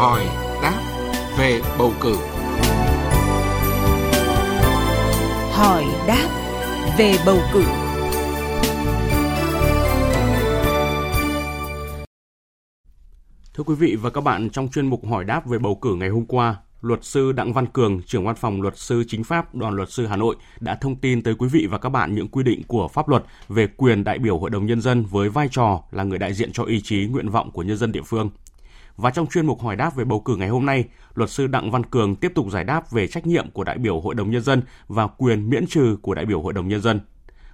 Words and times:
hỏi 0.00 0.26
đáp 0.62 0.82
về 1.38 1.60
bầu 1.78 1.92
cử. 2.00 2.16
Hỏi 5.52 5.84
đáp 6.06 6.28
về 6.98 7.14
bầu 7.26 7.38
cử. 7.52 7.64
Thưa 13.54 13.64
quý 13.66 13.74
vị 13.74 13.96
và 14.02 14.10
các 14.10 14.20
bạn, 14.20 14.50
trong 14.50 14.68
chuyên 14.68 14.86
mục 14.86 15.06
hỏi 15.10 15.24
đáp 15.24 15.46
về 15.46 15.58
bầu 15.58 15.74
cử 15.74 15.94
ngày 15.94 16.08
hôm 16.08 16.26
qua, 16.26 16.56
luật 16.80 17.04
sư 17.04 17.32
Đặng 17.32 17.52
Văn 17.52 17.66
Cường, 17.66 18.02
trưởng 18.02 18.24
văn 18.24 18.36
phòng 18.36 18.62
luật 18.62 18.78
sư 18.78 19.04
chính 19.08 19.24
pháp 19.24 19.54
đoàn 19.54 19.74
luật 19.74 19.90
sư 19.90 20.06
Hà 20.06 20.16
Nội 20.16 20.36
đã 20.60 20.74
thông 20.74 20.96
tin 20.96 21.22
tới 21.22 21.34
quý 21.34 21.48
vị 21.48 21.66
và 21.70 21.78
các 21.78 21.88
bạn 21.88 22.14
những 22.14 22.28
quy 22.28 22.42
định 22.42 22.62
của 22.66 22.88
pháp 22.88 23.08
luật 23.08 23.24
về 23.48 23.66
quyền 23.66 24.04
đại 24.04 24.18
biểu 24.18 24.38
Hội 24.38 24.50
đồng 24.50 24.66
Nhân 24.66 24.80
dân 24.80 25.04
với 25.04 25.28
vai 25.28 25.48
trò 25.50 25.82
là 25.90 26.04
người 26.04 26.18
đại 26.18 26.34
diện 26.34 26.52
cho 26.52 26.64
ý 26.64 26.80
chí, 26.80 27.06
nguyện 27.06 27.28
vọng 27.28 27.50
của 27.50 27.62
nhân 27.62 27.76
dân 27.76 27.92
địa 27.92 28.02
phương. 28.06 28.30
Và 29.00 29.10
trong 29.10 29.26
chuyên 29.26 29.46
mục 29.46 29.62
hỏi 29.62 29.76
đáp 29.76 29.96
về 29.96 30.04
bầu 30.04 30.20
cử 30.20 30.36
ngày 30.36 30.48
hôm 30.48 30.66
nay, 30.66 30.84
luật 31.14 31.30
sư 31.30 31.46
Đặng 31.46 31.70
Văn 31.70 31.86
Cường 31.86 32.16
tiếp 32.16 32.32
tục 32.34 32.46
giải 32.52 32.64
đáp 32.64 32.90
về 32.90 33.08
trách 33.08 33.26
nhiệm 33.26 33.50
của 33.50 33.64
đại 33.64 33.78
biểu 33.78 34.00
Hội 34.00 34.14
đồng 34.14 34.30
Nhân 34.30 34.42
dân 34.42 34.62
và 34.88 35.06
quyền 35.06 35.50
miễn 35.50 35.66
trừ 35.66 35.96
của 36.02 36.14
đại 36.14 36.26
biểu 36.26 36.42
Hội 36.42 36.52
đồng 36.52 36.68
Nhân 36.68 36.80
dân. 36.80 37.00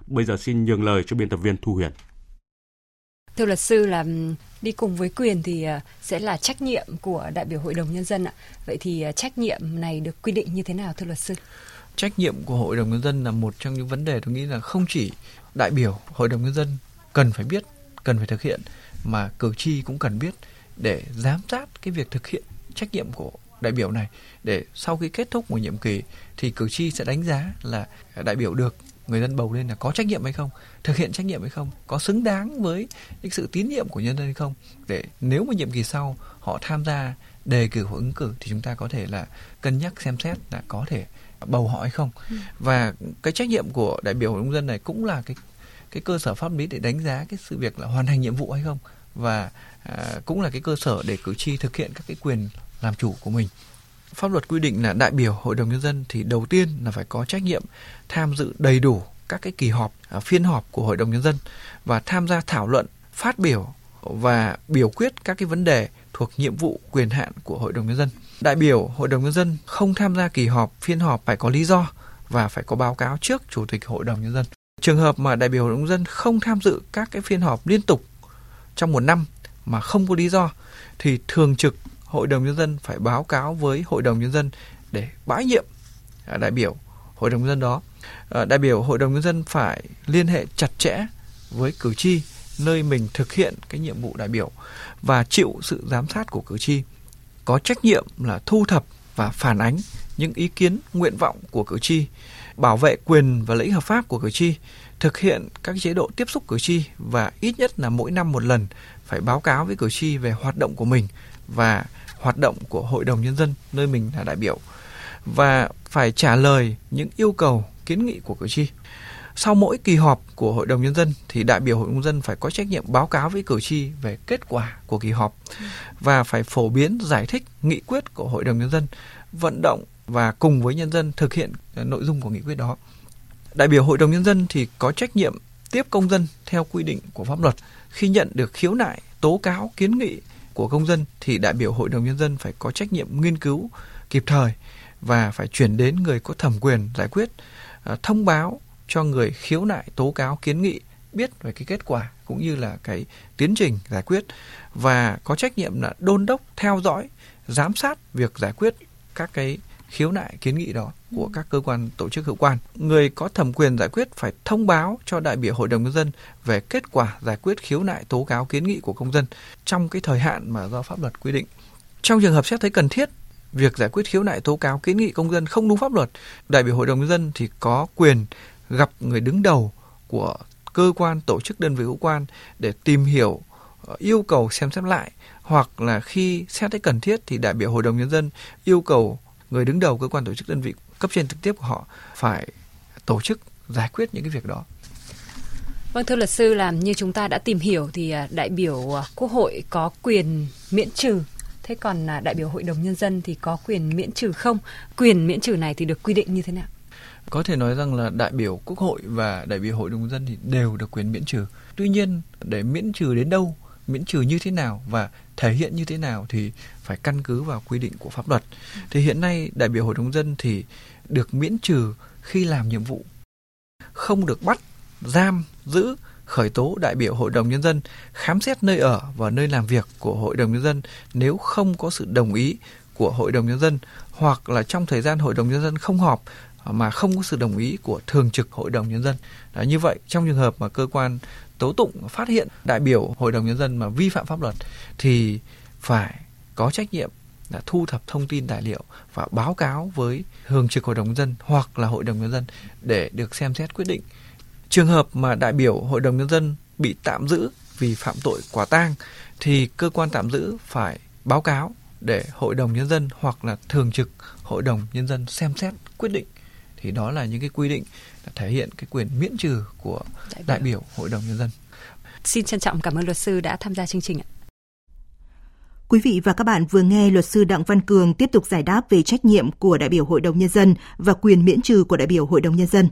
Bây 0.07 0.25
giờ 0.25 0.37
xin 0.37 0.65
nhường 0.65 0.83
lời 0.83 1.03
cho 1.07 1.15
biên 1.15 1.29
tập 1.29 1.37
viên 1.37 1.57
Thu 1.61 1.73
Huyền. 1.73 1.91
Thưa 3.37 3.45
luật 3.45 3.59
sư 3.59 3.85
là 3.85 4.05
đi 4.61 4.71
cùng 4.71 4.95
với 4.95 5.09
quyền 5.09 5.43
thì 5.43 5.63
à, 5.63 5.81
sẽ 6.01 6.19
là 6.19 6.37
trách 6.37 6.61
nhiệm 6.61 6.87
của 7.01 7.29
đại 7.33 7.45
biểu 7.45 7.59
Hội 7.59 7.73
đồng 7.73 7.93
Nhân 7.93 8.03
dân 8.03 8.23
ạ. 8.23 8.33
Vậy 8.65 8.77
thì 8.79 9.01
à, 9.01 9.11
trách 9.11 9.37
nhiệm 9.37 9.59
này 9.61 9.99
được 9.99 10.21
quy 10.21 10.31
định 10.31 10.53
như 10.53 10.63
thế 10.63 10.73
nào 10.73 10.93
thưa 10.97 11.05
luật 11.05 11.19
sư? 11.19 11.33
Trách 11.95 12.19
nhiệm 12.19 12.35
của 12.45 12.55
Hội 12.55 12.77
đồng 12.77 12.89
Nhân 12.89 13.01
dân 13.01 13.23
là 13.23 13.31
một 13.31 13.53
trong 13.59 13.73
những 13.73 13.87
vấn 13.87 14.05
đề 14.05 14.19
tôi 14.19 14.33
nghĩ 14.33 14.45
là 14.45 14.59
không 14.59 14.85
chỉ 14.89 15.11
đại 15.55 15.71
biểu 15.71 15.99
Hội 16.05 16.29
đồng 16.29 16.43
Nhân 16.43 16.53
dân 16.53 16.77
cần 17.13 17.31
phải 17.31 17.45
biết, 17.45 17.63
cần 18.03 18.17
phải 18.17 18.27
thực 18.27 18.41
hiện 18.41 18.61
mà 19.03 19.29
cử 19.39 19.53
tri 19.57 19.81
cũng 19.81 19.99
cần 19.99 20.19
biết 20.19 20.31
để 20.77 21.03
giám 21.15 21.41
sát 21.49 21.69
cái 21.81 21.91
việc 21.91 22.11
thực 22.11 22.27
hiện 22.27 22.43
trách 22.75 22.91
nhiệm 22.91 23.11
của 23.11 23.31
đại 23.61 23.71
biểu 23.71 23.91
này. 23.91 24.07
Để 24.43 24.65
sau 24.73 24.97
khi 24.97 25.09
kết 25.09 25.31
thúc 25.31 25.51
một 25.51 25.57
nhiệm 25.57 25.77
kỳ 25.77 26.01
thì 26.37 26.51
cử 26.51 26.69
tri 26.69 26.91
sẽ 26.91 27.03
đánh 27.03 27.23
giá 27.23 27.53
là 27.63 27.87
đại 28.23 28.35
biểu 28.35 28.53
được 28.53 28.75
người 29.07 29.21
dân 29.21 29.35
bầu 29.35 29.53
lên 29.53 29.67
là 29.67 29.75
có 29.75 29.91
trách 29.91 30.05
nhiệm 30.05 30.23
hay 30.23 30.33
không 30.33 30.49
thực 30.83 30.97
hiện 30.97 31.11
trách 31.11 31.25
nhiệm 31.25 31.41
hay 31.41 31.49
không 31.49 31.71
có 31.87 31.99
xứng 31.99 32.23
đáng 32.23 32.61
với 32.61 32.87
cái 33.21 33.31
sự 33.31 33.49
tín 33.51 33.69
nhiệm 33.69 33.87
của 33.89 33.99
nhân 33.99 34.17
dân 34.17 34.25
hay 34.25 34.33
không. 34.33 34.53
Để 34.87 35.03
nếu 35.21 35.43
mà 35.43 35.53
nhiệm 35.53 35.71
kỳ 35.71 35.83
sau 35.83 36.17
họ 36.39 36.59
tham 36.61 36.85
gia 36.85 37.13
đề 37.45 37.67
cử 37.67 37.83
hoặc 37.83 37.95
ứng 37.95 38.13
cử 38.13 38.33
thì 38.39 38.49
chúng 38.49 38.61
ta 38.61 38.75
có 38.75 38.87
thể 38.87 39.05
là 39.07 39.27
cân 39.61 39.77
nhắc 39.77 40.01
xem 40.01 40.19
xét 40.19 40.37
là 40.51 40.61
có 40.67 40.85
thể 40.87 41.05
bầu 41.45 41.67
họ 41.67 41.81
hay 41.81 41.89
không. 41.89 42.11
Ừ. 42.29 42.35
và 42.59 42.93
cái 43.23 43.33
trách 43.33 43.49
nhiệm 43.49 43.69
của 43.69 43.99
đại 44.03 44.13
biểu 44.13 44.31
hội 44.31 44.41
đồng 44.41 44.53
dân 44.53 44.65
này 44.65 44.79
cũng 44.79 45.05
là 45.05 45.21
cái 45.25 45.35
cái 45.91 46.01
cơ 46.01 46.19
sở 46.19 46.35
pháp 46.35 46.51
lý 46.57 46.67
để 46.67 46.79
đánh 46.79 46.99
giá 46.99 47.25
cái 47.29 47.39
sự 47.49 47.57
việc 47.57 47.79
là 47.79 47.87
hoàn 47.87 48.05
thành 48.05 48.21
nhiệm 48.21 48.35
vụ 48.35 48.51
hay 48.51 48.63
không 48.63 48.77
và 49.17 49.49
à, 49.83 50.19
cũng 50.25 50.41
là 50.41 50.49
cái 50.49 50.61
cơ 50.61 50.75
sở 50.75 51.01
để 51.05 51.17
cử 51.23 51.35
tri 51.35 51.57
thực 51.57 51.75
hiện 51.75 51.91
các 51.93 52.03
cái 52.07 52.17
quyền 52.21 52.49
làm 52.81 52.95
chủ 52.95 53.15
của 53.19 53.29
mình. 53.29 53.47
Pháp 54.13 54.31
luật 54.31 54.47
quy 54.47 54.59
định 54.59 54.83
là 54.83 54.93
đại 54.93 55.11
biểu 55.11 55.33
hội 55.33 55.55
đồng 55.55 55.69
nhân 55.69 55.81
dân 55.81 56.05
thì 56.09 56.23
đầu 56.23 56.45
tiên 56.45 56.67
là 56.83 56.91
phải 56.91 57.05
có 57.09 57.25
trách 57.25 57.43
nhiệm 57.43 57.63
tham 58.09 58.35
dự 58.35 58.53
đầy 58.59 58.79
đủ 58.79 59.03
các 59.29 59.41
cái 59.41 59.53
kỳ 59.57 59.69
họp 59.69 59.93
à, 60.09 60.19
phiên 60.19 60.43
họp 60.43 60.67
của 60.71 60.85
hội 60.85 60.97
đồng 60.97 61.11
nhân 61.11 61.21
dân 61.21 61.37
và 61.85 61.99
tham 61.99 62.27
gia 62.27 62.41
thảo 62.47 62.67
luận 62.67 62.85
phát 63.13 63.39
biểu 63.39 63.73
và 64.01 64.57
biểu 64.67 64.89
quyết 64.89 65.23
các 65.23 65.37
cái 65.37 65.45
vấn 65.45 65.63
đề 65.63 65.89
thuộc 66.13 66.31
nhiệm 66.37 66.55
vụ 66.55 66.79
quyền 66.91 67.09
hạn 67.09 67.31
của 67.43 67.57
hội 67.57 67.73
đồng 67.73 67.87
nhân 67.87 67.97
dân. 67.97 68.09
Đại 68.41 68.55
biểu 68.55 68.87
hội 68.87 69.07
đồng 69.07 69.23
nhân 69.23 69.31
dân 69.31 69.57
không 69.65 69.93
tham 69.93 70.15
gia 70.15 70.27
kỳ 70.27 70.47
họp 70.47 70.73
phiên 70.81 70.99
họp 70.99 71.25
phải 71.25 71.37
có 71.37 71.49
lý 71.49 71.63
do 71.63 71.91
và 72.29 72.47
phải 72.47 72.63
có 72.63 72.75
báo 72.75 72.95
cáo 72.95 73.17
trước 73.21 73.43
chủ 73.49 73.65
tịch 73.65 73.85
hội 73.85 74.05
đồng 74.05 74.21
nhân 74.21 74.33
dân. 74.33 74.45
Trường 74.81 74.97
hợp 74.97 75.19
mà 75.19 75.35
đại 75.35 75.49
biểu 75.49 75.63
hội 75.63 75.71
đồng 75.71 75.79
nhân 75.79 75.87
dân 75.87 76.05
không 76.05 76.39
tham 76.39 76.59
dự 76.61 76.81
các 76.91 77.11
cái 77.11 77.21
phiên 77.21 77.41
họp 77.41 77.67
liên 77.67 77.81
tục 77.81 78.03
trong 78.77 78.91
một 78.91 78.99
năm 78.99 79.25
mà 79.65 79.81
không 79.81 80.07
có 80.07 80.15
lý 80.15 80.29
do, 80.29 80.49
thì 80.99 81.19
thường 81.27 81.55
trực 81.55 81.75
hội 82.05 82.27
đồng 82.27 82.45
nhân 82.45 82.55
dân 82.55 82.77
phải 82.83 82.99
báo 82.99 83.23
cáo 83.23 83.53
với 83.53 83.83
hội 83.87 84.01
đồng 84.01 84.19
nhân 84.19 84.31
dân 84.31 84.51
để 84.91 85.07
bãi 85.25 85.45
nhiệm 85.45 85.65
à, 86.25 86.37
đại 86.37 86.51
biểu 86.51 86.75
hội 87.15 87.29
đồng 87.29 87.41
nhân 87.41 87.49
dân 87.49 87.59
đó. 87.59 87.81
À, 88.29 88.45
đại 88.45 88.59
biểu 88.59 88.81
hội 88.81 88.97
đồng 88.97 89.13
nhân 89.13 89.21
dân 89.21 89.43
phải 89.43 89.83
liên 90.05 90.27
hệ 90.27 90.45
chặt 90.55 90.71
chẽ 90.77 91.05
với 91.51 91.73
cử 91.79 91.93
tri 91.93 92.21
nơi 92.59 92.83
mình 92.83 93.07
thực 93.13 93.33
hiện 93.33 93.53
cái 93.69 93.79
nhiệm 93.79 94.01
vụ 94.01 94.15
đại 94.17 94.27
biểu 94.27 94.51
và 95.01 95.23
chịu 95.23 95.59
sự 95.63 95.83
giám 95.91 96.07
sát 96.07 96.31
của 96.31 96.41
cử 96.41 96.57
tri, 96.57 96.83
có 97.45 97.59
trách 97.59 97.85
nhiệm 97.85 98.05
là 98.17 98.39
thu 98.45 98.65
thập 98.67 98.83
và 99.15 99.29
phản 99.29 99.57
ánh 99.57 99.77
những 100.17 100.33
ý 100.35 100.47
kiến 100.47 100.77
nguyện 100.93 101.17
vọng 101.17 101.37
của 101.51 101.63
cử 101.63 101.79
tri 101.79 102.05
bảo 102.57 102.77
vệ 102.77 102.95
quyền 103.05 103.43
và 103.45 103.55
lợi 103.55 103.65
ích 103.65 103.73
hợp 103.73 103.83
pháp 103.83 104.07
của 104.07 104.19
cử 104.19 104.31
tri 104.31 104.55
thực 104.99 105.17
hiện 105.17 105.47
các 105.63 105.75
chế 105.79 105.93
độ 105.93 106.09
tiếp 106.15 106.29
xúc 106.29 106.43
cử 106.47 106.59
tri 106.59 106.83
và 106.97 107.31
ít 107.39 107.59
nhất 107.59 107.79
là 107.79 107.89
mỗi 107.89 108.11
năm 108.11 108.31
một 108.31 108.43
lần 108.43 108.67
phải 109.05 109.21
báo 109.21 109.39
cáo 109.39 109.65
với 109.65 109.75
cử 109.75 109.89
tri 109.89 110.17
về 110.17 110.31
hoạt 110.31 110.57
động 110.57 110.75
của 110.75 110.85
mình 110.85 111.07
và 111.47 111.85
hoạt 112.19 112.37
động 112.37 112.55
của 112.69 112.81
hội 112.81 113.05
đồng 113.05 113.21
nhân 113.21 113.35
dân 113.35 113.53
nơi 113.73 113.87
mình 113.87 114.11
là 114.17 114.23
đại 114.23 114.35
biểu 114.35 114.59
và 115.25 115.69
phải 115.89 116.11
trả 116.11 116.35
lời 116.35 116.75
những 116.91 117.09
yêu 117.15 117.31
cầu 117.31 117.65
kiến 117.85 118.05
nghị 118.05 118.19
của 118.19 118.33
cử 118.33 118.47
tri. 118.47 118.67
Sau 119.35 119.55
mỗi 119.55 119.77
kỳ 119.77 119.95
họp 119.95 120.21
của 120.35 120.53
Hội 120.53 120.65
đồng 120.65 120.81
Nhân 120.81 120.95
dân 120.95 121.13
thì 121.29 121.43
đại 121.43 121.59
biểu 121.59 121.77
Hội 121.77 121.87
đồng 121.87 121.93
Nhân 121.93 122.03
dân 122.03 122.21
phải 122.21 122.35
có 122.35 122.49
trách 122.49 122.67
nhiệm 122.67 122.83
báo 122.87 123.07
cáo 123.07 123.29
với 123.29 123.43
cử 123.43 123.59
tri 123.61 123.89
về 124.01 124.17
kết 124.27 124.49
quả 124.49 124.77
của 124.87 124.99
kỳ 124.99 125.11
họp 125.11 125.35
và 125.99 126.23
phải 126.23 126.43
phổ 126.43 126.69
biến 126.69 126.97
giải 127.01 127.25
thích 127.25 127.43
nghị 127.61 127.79
quyết 127.85 128.13
của 128.13 128.27
Hội 128.27 128.43
đồng 128.43 128.57
Nhân 128.59 128.69
dân, 128.69 128.87
vận 129.31 129.61
động 129.61 129.83
và 130.07 130.31
cùng 130.31 130.61
với 130.61 130.75
nhân 130.75 130.91
dân 130.91 131.11
thực 131.11 131.33
hiện 131.33 131.51
ờ, 131.75 131.83
nội 131.83 132.03
dung 132.03 132.21
của 132.21 132.29
nghị 132.29 132.41
quyết 132.41 132.55
đó. 132.55 132.77
Đại 133.53 133.67
biểu 133.67 133.83
Hội 133.83 133.97
đồng 133.97 134.11
Nhân 134.11 134.23
dân 134.23 134.45
thì 134.49 134.67
có 134.79 134.91
trách 134.91 135.15
nhiệm 135.15 135.37
tiếp 135.71 135.85
công 135.89 136.09
dân 136.09 136.27
theo 136.45 136.65
quy 136.71 136.83
định 136.83 136.99
của 137.13 137.23
pháp 137.23 137.39
luật 137.39 137.55
khi 137.89 138.09
nhận 138.09 138.29
được 138.33 138.53
khiếu 138.53 138.73
nại, 138.73 139.01
tố 139.21 139.39
cáo, 139.43 139.71
kiến 139.77 139.97
nghị 139.97 140.21
của 140.53 140.67
công 140.67 140.85
dân 140.85 141.05
thì 141.19 141.37
đại 141.37 141.53
biểu 141.53 141.73
Hội 141.73 141.89
đồng 141.89 142.05
Nhân 142.05 142.17
dân 142.17 142.37
phải 142.37 142.53
có 142.59 142.71
trách 142.71 142.93
nhiệm 142.93 143.21
nghiên 143.21 143.37
cứu 143.37 143.69
kịp 144.09 144.23
thời 144.25 144.51
và 145.01 145.31
phải 145.31 145.47
chuyển 145.47 145.77
đến 145.77 145.95
người 146.03 146.19
có 146.19 146.33
thẩm 146.37 146.53
quyền 146.61 146.89
giải 146.95 147.07
quyết, 147.07 147.29
ờ, 147.83 147.97
thông 148.03 148.25
báo 148.25 148.61
cho 148.87 149.03
người 149.03 149.31
khiếu 149.31 149.65
nại, 149.65 149.87
tố 149.95 150.11
cáo, 150.11 150.39
kiến 150.41 150.61
nghị 150.61 150.79
biết 151.13 151.43
về 151.43 151.51
cái 151.51 151.65
kết 151.65 151.85
quả 151.85 152.11
cũng 152.25 152.41
như 152.41 152.55
là 152.55 152.77
cái 152.83 153.05
tiến 153.37 153.55
trình 153.55 153.79
giải 153.89 154.01
quyết 154.01 154.25
và 154.75 155.17
có 155.23 155.35
trách 155.35 155.57
nhiệm 155.57 155.81
là 155.81 155.93
đôn 155.99 156.25
đốc 156.25 156.41
theo 156.55 156.81
dõi 156.83 157.09
giám 157.47 157.75
sát 157.75 158.13
việc 158.13 158.37
giải 158.37 158.53
quyết 158.53 158.75
các 159.15 159.29
cái 159.33 159.57
khiếu 159.87 160.11
nại 160.11 160.37
kiến 160.41 160.57
nghị 160.57 160.73
đó 160.73 160.91
của 161.15 161.23
ừ. 161.23 161.29
các 161.33 161.45
cơ 161.49 161.61
quan 161.65 161.89
tổ 161.97 162.09
chức 162.09 162.25
hữu 162.25 162.35
quan. 162.35 162.57
Người 162.75 163.09
có 163.09 163.29
thẩm 163.33 163.53
quyền 163.53 163.77
giải 163.77 163.89
quyết 163.89 164.15
phải 164.15 164.33
thông 164.45 164.67
báo 164.67 164.99
cho 165.05 165.19
đại 165.19 165.35
biểu 165.35 165.53
Hội 165.53 165.67
đồng 165.67 165.83
nhân 165.83 165.93
dân 165.93 166.11
về 166.45 166.59
kết 166.59 166.91
quả 166.91 167.17
giải 167.21 167.37
quyết 167.41 167.61
khiếu 167.61 167.83
nại 167.83 168.03
tố 168.09 168.23
cáo 168.23 168.45
kiến 168.45 168.63
nghị 168.63 168.79
của 168.79 168.93
công 168.93 169.11
dân 169.11 169.25
trong 169.65 169.89
cái 169.89 170.01
thời 170.01 170.19
hạn 170.19 170.51
mà 170.51 170.67
do 170.67 170.81
pháp 170.81 171.01
luật 171.01 171.19
quy 171.19 171.31
định. 171.31 171.45
Trong 172.01 172.21
trường 172.21 172.33
hợp 172.33 172.45
xét 172.45 172.61
thấy 172.61 172.69
cần 172.69 172.89
thiết, 172.89 173.09
việc 173.53 173.77
giải 173.77 173.89
quyết 173.89 174.07
khiếu 174.07 174.23
nại 174.23 174.41
tố 174.41 174.57
cáo 174.57 174.79
kiến 174.79 174.97
nghị 174.97 175.11
công 175.11 175.31
dân 175.31 175.45
không 175.45 175.67
đúng 175.69 175.77
pháp 175.77 175.93
luật, 175.93 176.09
đại 176.49 176.63
biểu 176.63 176.75
Hội 176.75 176.87
đồng 176.87 176.99
nhân 176.99 177.09
dân 177.09 177.31
thì 177.35 177.49
có 177.59 177.87
quyền 177.95 178.25
gặp 178.69 178.89
người 178.99 179.19
đứng 179.19 179.41
đầu 179.41 179.71
của 180.07 180.35
cơ 180.73 180.93
quan 180.95 181.21
tổ 181.21 181.41
chức 181.41 181.59
đơn 181.59 181.75
vị 181.75 181.83
hữu 181.83 181.97
quan 182.01 182.25
để 182.59 182.73
tìm 182.83 183.05
hiểu 183.05 183.41
ờ, 183.85 183.95
yêu 183.97 184.21
cầu 184.21 184.49
xem 184.49 184.71
xét 184.71 184.83
lại 184.83 185.11
hoặc 185.41 185.81
là 185.81 185.99
khi 185.99 186.45
xét 186.49 186.71
thấy 186.71 186.79
cần 186.79 186.99
thiết 186.99 187.19
thì 187.25 187.37
đại 187.37 187.53
biểu 187.53 187.71
hội 187.71 187.83
đồng 187.83 187.97
nhân 187.97 188.09
dân 188.09 188.29
yêu 188.63 188.81
cầu 188.81 189.19
người 189.51 189.65
đứng 189.65 189.79
đầu 189.79 189.97
cơ 189.97 190.07
quan 190.07 190.25
tổ 190.25 190.33
chức 190.33 190.49
đơn 190.49 190.61
vị 190.61 190.73
cấp 190.99 191.11
trên 191.13 191.27
trực 191.27 191.41
tiếp 191.41 191.55
của 191.57 191.65
họ 191.65 191.85
phải 192.15 192.47
tổ 193.05 193.21
chức 193.21 193.39
giải 193.69 193.89
quyết 193.93 194.13
những 194.13 194.23
cái 194.23 194.29
việc 194.29 194.45
đó. 194.45 194.63
Vâng 195.93 196.05
thưa 196.05 196.15
luật 196.15 196.29
sư 196.29 196.53
là 196.53 196.71
như 196.71 196.93
chúng 196.93 197.13
ta 197.13 197.27
đã 197.27 197.37
tìm 197.37 197.59
hiểu 197.59 197.89
thì 197.93 198.11
à, 198.11 198.27
đại 198.31 198.49
biểu 198.49 198.97
à, 198.97 199.03
Quốc 199.15 199.31
hội 199.31 199.63
có 199.69 199.89
quyền 200.01 200.47
miễn 200.71 200.91
trừ 200.91 201.21
Thế 201.67 201.75
còn 201.75 202.09
à, 202.09 202.19
đại 202.19 202.33
biểu 202.33 202.49
Hội 202.49 202.63
đồng 202.63 202.83
Nhân 202.83 202.95
dân 202.95 203.21
thì 203.21 203.35
có 203.35 203.57
quyền 203.67 203.95
miễn 203.95 204.11
trừ 204.11 204.31
không? 204.31 204.57
Quyền 204.97 205.27
miễn 205.27 205.39
trừ 205.39 205.57
này 205.57 205.73
thì 205.73 205.85
được 205.85 206.03
quy 206.03 206.13
định 206.13 206.33
như 206.33 206.41
thế 206.41 206.53
nào? 206.53 206.65
Có 207.29 207.43
thể 207.43 207.55
nói 207.55 207.75
rằng 207.75 207.95
là 207.95 208.09
đại 208.09 208.31
biểu 208.31 208.59
Quốc 208.65 208.79
hội 208.79 209.01
và 209.05 209.45
đại 209.45 209.59
biểu 209.59 209.77
Hội 209.77 209.89
đồng 209.89 210.01
Nhân 210.01 210.09
dân 210.09 210.25
thì 210.25 210.37
đều 210.43 210.77
được 210.77 210.91
quyền 210.91 211.11
miễn 211.11 211.25
trừ. 211.25 211.45
Tuy 211.75 211.89
nhiên 211.89 212.21
để 212.43 212.63
miễn 212.63 212.93
trừ 212.93 213.15
đến 213.15 213.29
đâu 213.29 213.55
miễn 213.87 214.05
trừ 214.05 214.21
như 214.21 214.39
thế 214.39 214.51
nào 214.51 214.83
và 214.89 215.09
thể 215.37 215.53
hiện 215.53 215.75
như 215.75 215.85
thế 215.85 215.97
nào 215.97 216.25
thì 216.29 216.51
phải 216.83 216.97
căn 217.03 217.23
cứ 217.23 217.43
vào 217.43 217.61
quy 217.65 217.79
định 217.79 217.93
của 217.99 218.09
pháp 218.09 218.29
luật. 218.29 218.43
Thì 218.89 219.01
hiện 219.01 219.21
nay 219.21 219.51
đại 219.55 219.69
biểu 219.69 219.85
hội 219.85 219.95
đồng 219.97 220.13
dân 220.13 220.35
thì 220.37 220.65
được 221.09 221.33
miễn 221.33 221.57
trừ 221.59 221.93
khi 222.21 222.45
làm 222.45 222.69
nhiệm 222.69 222.83
vụ, 222.83 223.05
không 223.93 224.25
được 224.25 224.43
bắt, 224.43 224.59
giam, 225.01 225.43
giữ, 225.65 225.95
khởi 226.25 226.49
tố 226.49 226.75
đại 226.81 226.95
biểu 226.95 227.15
hội 227.15 227.31
đồng 227.31 227.49
nhân 227.49 227.61
dân, 227.61 227.81
khám 228.13 228.41
xét 228.41 228.63
nơi 228.63 228.79
ở 228.79 229.01
và 229.17 229.29
nơi 229.29 229.47
làm 229.47 229.65
việc 229.65 229.87
của 229.99 230.15
hội 230.15 230.35
đồng 230.35 230.53
nhân 230.53 230.63
dân 230.63 230.81
nếu 231.13 231.37
không 231.37 231.77
có 231.77 231.89
sự 231.89 232.05
đồng 232.05 232.33
ý 232.33 232.57
của 232.93 233.11
hội 233.11 233.31
đồng 233.31 233.47
nhân 233.47 233.59
dân 233.59 233.79
hoặc 234.11 234.49
là 234.49 234.63
trong 234.63 234.85
thời 234.85 235.01
gian 235.01 235.19
hội 235.19 235.33
đồng 235.33 235.49
nhân 235.49 235.61
dân 235.61 235.77
không 235.77 235.99
họp 235.99 236.23
mà 236.65 236.91
không 236.91 237.17
có 237.17 237.23
sự 237.23 237.37
đồng 237.37 237.57
ý 237.57 237.77
của 237.81 237.99
thường 238.07 238.31
trực 238.31 238.51
hội 238.51 238.69
đồng 238.69 238.89
nhân 238.89 239.03
dân. 239.03 239.15
Đó, 239.53 239.61
như 239.61 239.79
vậy 239.79 239.99
trong 240.07 240.25
trường 240.25 240.37
hợp 240.37 240.55
mà 240.57 240.69
cơ 240.69 240.87
quan 240.91 241.19
tố 241.57 241.73
tụng, 241.73 242.07
phát 242.09 242.27
hiện 242.27 242.47
đại 242.63 242.79
biểu 242.79 243.15
hội 243.17 243.31
đồng 243.31 243.45
nhân 243.45 243.57
dân 243.57 243.77
mà 243.77 243.89
vi 243.89 244.09
phạm 244.09 244.25
pháp 244.25 244.41
luật 244.41 244.55
thì 244.97 245.39
phải 245.79 246.19
có 246.55 246.71
trách 246.71 246.93
nhiệm 246.93 247.09
là 247.49 247.61
thu 247.65 247.85
thập 247.85 248.07
thông 248.07 248.27
tin 248.27 248.47
tài 248.47 248.61
liệu 248.61 248.83
và 249.13 249.27
báo 249.31 249.53
cáo 249.53 249.91
với 249.95 250.23
thường 250.47 250.67
trực 250.67 250.83
hội 250.83 250.95
đồng 250.95 251.07
nhân 251.07 251.15
dân 251.15 251.35
hoặc 251.39 251.79
là 251.79 251.87
hội 251.87 252.03
đồng 252.03 252.21
nhân 252.21 252.31
dân 252.31 252.45
để 252.81 253.09
được 253.13 253.35
xem 253.35 253.53
xét 253.53 253.73
quyết 253.73 253.85
định. 253.87 254.01
Trường 254.69 254.87
hợp 254.87 255.07
mà 255.13 255.35
đại 255.35 255.53
biểu 255.53 255.79
hội 255.79 256.01
đồng 256.01 256.17
nhân 256.17 256.29
dân 256.29 256.55
bị 256.77 256.95
tạm 257.03 257.27
giữ 257.27 257.49
vì 257.77 257.95
phạm 257.95 258.15
tội 258.23 258.41
quả 258.51 258.65
tang 258.65 258.95
thì 259.39 259.69
cơ 259.77 259.89
quan 259.89 260.09
tạm 260.09 260.31
giữ 260.31 260.57
phải 260.65 260.99
báo 261.25 261.41
cáo 261.41 261.75
để 262.01 262.23
hội 262.33 262.55
đồng 262.55 262.73
nhân 262.73 262.87
dân 262.87 263.09
hoặc 263.19 263.45
là 263.45 263.57
thường 263.69 263.91
trực 263.91 264.09
hội 264.43 264.61
đồng 264.61 264.87
nhân 264.93 265.07
dân 265.07 265.25
xem 265.27 265.53
xét 265.57 265.73
quyết 265.97 266.09
định 266.09 266.25
thì 266.81 266.91
đó 266.91 267.11
là 267.11 267.25
những 267.25 267.39
cái 267.39 267.49
quy 267.49 267.69
định 267.69 267.83
thể 268.35 268.49
hiện 268.49 268.69
cái 268.77 268.87
quyền 268.89 269.07
miễn 269.19 269.37
trừ 269.37 269.63
của 269.77 270.01
đại 270.29 270.37
biểu, 270.37 270.45
đại 270.47 270.59
biểu 270.59 270.83
hội 270.95 271.09
đồng 271.09 271.23
nhân 271.27 271.37
dân. 271.37 271.49
Xin 272.23 272.45
trân 272.45 272.59
trọng 272.59 272.81
cảm 272.81 272.95
ơn 272.95 273.05
luật 273.05 273.17
sư 273.17 273.41
đã 273.41 273.57
tham 273.59 273.75
gia 273.75 273.85
chương 273.85 274.01
trình 274.01 274.19
ạ. 274.19 274.27
Quý 275.87 275.99
vị 276.03 276.21
và 276.23 276.33
các 276.33 276.43
bạn 276.43 276.65
vừa 276.65 276.81
nghe 276.81 277.11
luật 277.11 277.25
sư 277.25 277.43
Đặng 277.43 277.63
Văn 277.63 277.81
Cường 277.81 278.13
tiếp 278.13 278.29
tục 278.31 278.47
giải 278.47 278.63
đáp 278.63 278.89
về 278.89 279.03
trách 279.03 279.25
nhiệm 279.25 279.51
của 279.51 279.77
đại 279.77 279.89
biểu 279.89 280.05
Hội 280.05 280.21
đồng 280.21 280.39
Nhân 280.39 280.49
dân 280.49 280.75
và 280.97 281.13
quyền 281.13 281.45
miễn 281.45 281.61
trừ 281.61 281.83
của 281.83 281.97
đại 281.97 282.07
biểu 282.07 282.25
Hội 282.25 282.41
đồng 282.41 282.55
Nhân 282.55 282.67
dân. 282.67 282.89